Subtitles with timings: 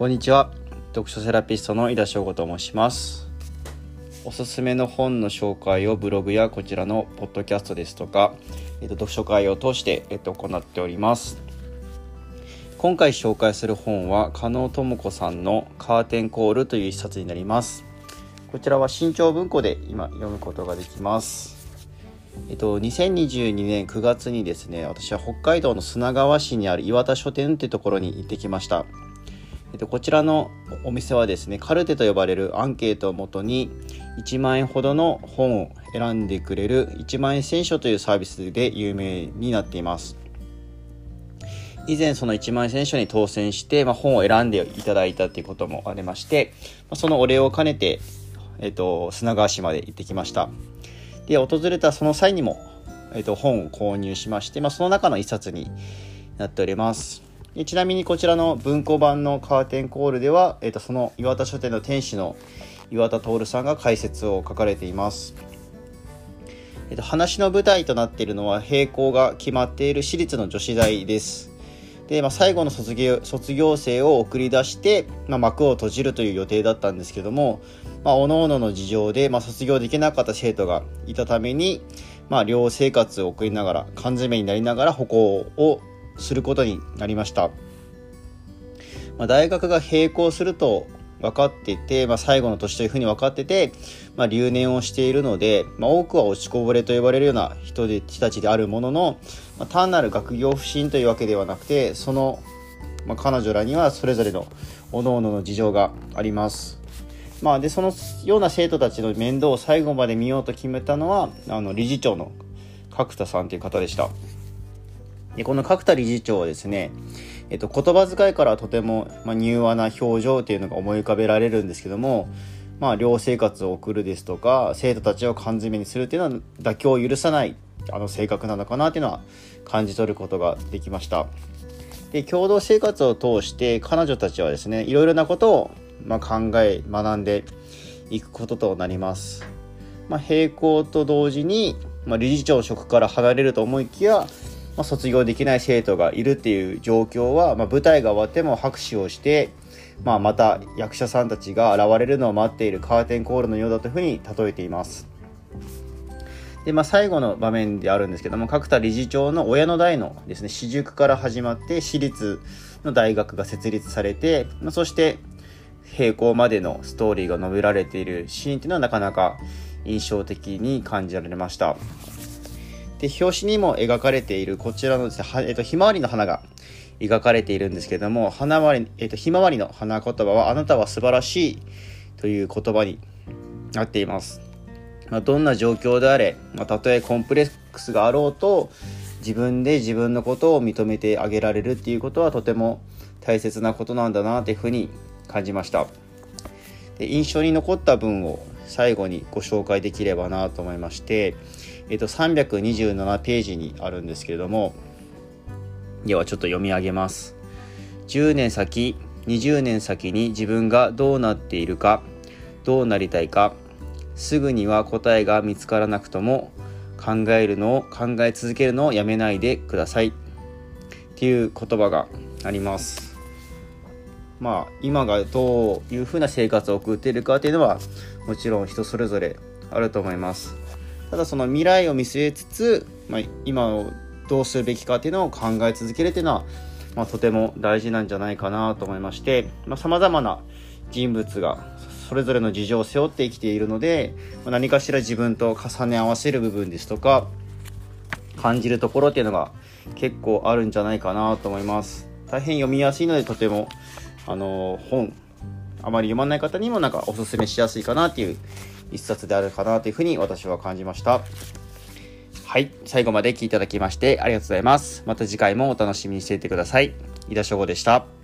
[0.00, 0.50] こんにちは。
[0.94, 3.28] 読書セラピストの井田翔吾と申します。
[4.24, 8.32] おすすめの本の紹介をブログやこちらのポッドキャストですとか、
[8.80, 11.42] えっと、読書会を通して、えっと、行っております。
[12.78, 17.84] 今回紹介する本は加納智子さんのカーテンコールという一冊になります。
[18.50, 21.68] こちらは新潮文庫で今読むことができます。
[22.48, 28.86] えっと、2022年9月にですね、私は北海道の砂川市にある岩田書店ってところに行ってきました。
[29.72, 30.50] えっと、こちらの
[30.84, 33.70] お店はですねカルテと呼ばれるアンケートをもとに
[34.18, 40.16] 1万円ほどの本を選んでくれる1万円選書というサービスで有名になっています。
[41.86, 46.52] 以前その1万円選書に当選して、まあ、本を選んでいただいたということもありまして、
[46.88, 48.00] ま、そのお礼を兼ねて、
[48.58, 50.48] えっと、砂川市まで行ってきました。
[51.26, 52.58] で訪れたその際にも、
[53.14, 55.70] えっと、本を購入しまして、まあ、その中の一冊に
[56.38, 57.29] なっております。
[57.66, 62.36] ちなみにこちらの文庫版のカーテンコールでは、えー、とその岩田書店の店主の
[62.92, 65.34] 岩田徹さんが解説を書かれています。
[66.90, 71.50] えー、と話の舞台となっているのは並行が決まっている私立の女子大です。
[72.06, 77.60] で、まあ、最後の卒業卒業生を送り出して、まあ、幕を閉じるという予定だったんですけども、
[78.04, 81.82] まあ、各々の事情で、まあ、卒業できなかった生徒がいたために、
[82.28, 85.80] まあ、寮生活を送りながら缶詰になりながら歩行を
[86.20, 87.50] することになりました。
[89.18, 90.86] まあ、大学が並行すると
[91.20, 93.72] 分かってて、まあ、最後の年というふうに分かってて、
[94.16, 97.86] まあ、留年をしているので、まあ、多くは落ちこぼれと呼ばれるような人
[98.20, 99.18] たちであるものの、
[99.58, 102.42] まあ、単なる学業不振というわけではなくてその、
[103.06, 104.46] まあ、彼女らにはそれぞれの
[104.90, 106.80] 各々の事情があります。
[107.42, 107.92] まあ、でその
[108.24, 112.32] ような生徒たちの面倒を最後まで見ようと決めたのはあの理事長の
[112.90, 114.10] 角田さんという方でした。
[115.36, 116.90] でこの角田理事長はですね、
[117.50, 122.28] えっと、言葉遣いからとても、まあ、柔和な表情というのが思い浮かべられるんですけども、
[122.80, 127.56] まあ、寮生活を送るですとか生徒たちを缶詰にするっていうのは妥協を許さない
[127.92, 129.20] あの性格なのかなっていうのは
[129.64, 131.26] 感じ取ることができました。
[132.12, 135.70] で共同生活を通して彼女たちはですねいろいろなことを、
[136.04, 137.44] まあ、考え学んで
[138.10, 139.44] いくこととなります、
[140.08, 144.26] まあ、並行と同時に、まあ、理事長職から離れると思いきや
[144.76, 149.50] まあ、卒業できない生徒がいるっていう状況は、まあ、舞台が終わっても拍手をして、
[150.04, 155.08] まあ、また役者さんたちが現れるのを待っているカーテンコールのようだというふうに例えています。
[156.64, 162.40] で、まあ、最後の場面であるんですけども角田理事長の親の代のですね私塾から始まって私立
[162.84, 165.18] の大学が設立されて、まあ、そして
[165.98, 169.38] 並行までのストーリーが述べられているシーンっていうのはなかなか
[169.84, 171.76] 印象的に感じられました。
[173.00, 176.42] で、表紙にも描かれているこちらのですね、えっと、ひまわりの花が
[177.00, 181.58] 描かれているんですけども、花わり、えっと、ひまわりの花言葉は、あなたは素晴らしい
[182.18, 182.98] という言葉に
[183.72, 184.40] なっています。
[185.08, 188.70] まあ、どんな状況であれ、まあ、たとえコンプレックスがあろうと、
[189.20, 192.80] 自分で自分のことを認めてあげられるっていうことはとても
[193.20, 194.88] 大切なことなんだなというふうに
[195.28, 195.86] 感じました。
[196.98, 201.34] で印象に残った文を最後にご紹介できればなと思いまして、
[201.90, 204.72] えっと、327ページにあるんですけれども
[206.06, 207.36] ではちょっと読み上げます。
[208.08, 208.96] 10年先
[209.26, 212.02] 20年先に自分がどうなっているか
[212.64, 213.52] どうなりたいか
[214.14, 216.52] すぐには答えが見つからなくとも
[216.96, 220.08] 考えるのを考え続けるのをやめないでください。
[220.08, 220.12] っ
[221.16, 222.08] ていう言葉が
[222.44, 223.14] あります。
[224.38, 227.78] まあ今がどういうふうな生活を送っているかっていうのは
[228.26, 229.36] もちろん人それぞれ
[229.70, 230.56] あると思います。
[231.10, 233.90] ただその未来を見据えつつ、まあ、今を
[234.28, 236.44] どうするべきかっていうのを考え続けるっていうのは、
[236.94, 240.40] まあ、とても大事なんじゃないかなと思いましてさまざ、まな
[240.92, 241.76] 人物が
[242.08, 247.26] それぞれの事情を背負って生きているので、まあ、何かしら自分と重ね合わせる部分ですとか
[248.40, 249.52] 感じるところっていうのが
[249.94, 252.08] 結構あるんじゃないかなと思います。
[252.28, 253.68] 大変読みやすいのでとても
[254.26, 255.12] あの本
[255.82, 258.36] あまり読まない方にもなんかおすすめしやすいかなっていう
[258.92, 261.22] 一冊であるかなというふうに私は感じました。
[262.46, 262.72] はい。
[262.84, 265.02] 最後まで聞いていただきましてありがとうございます。
[265.06, 266.94] また次回もお楽しみにしていてください。
[267.28, 268.19] 井田翔吾でした。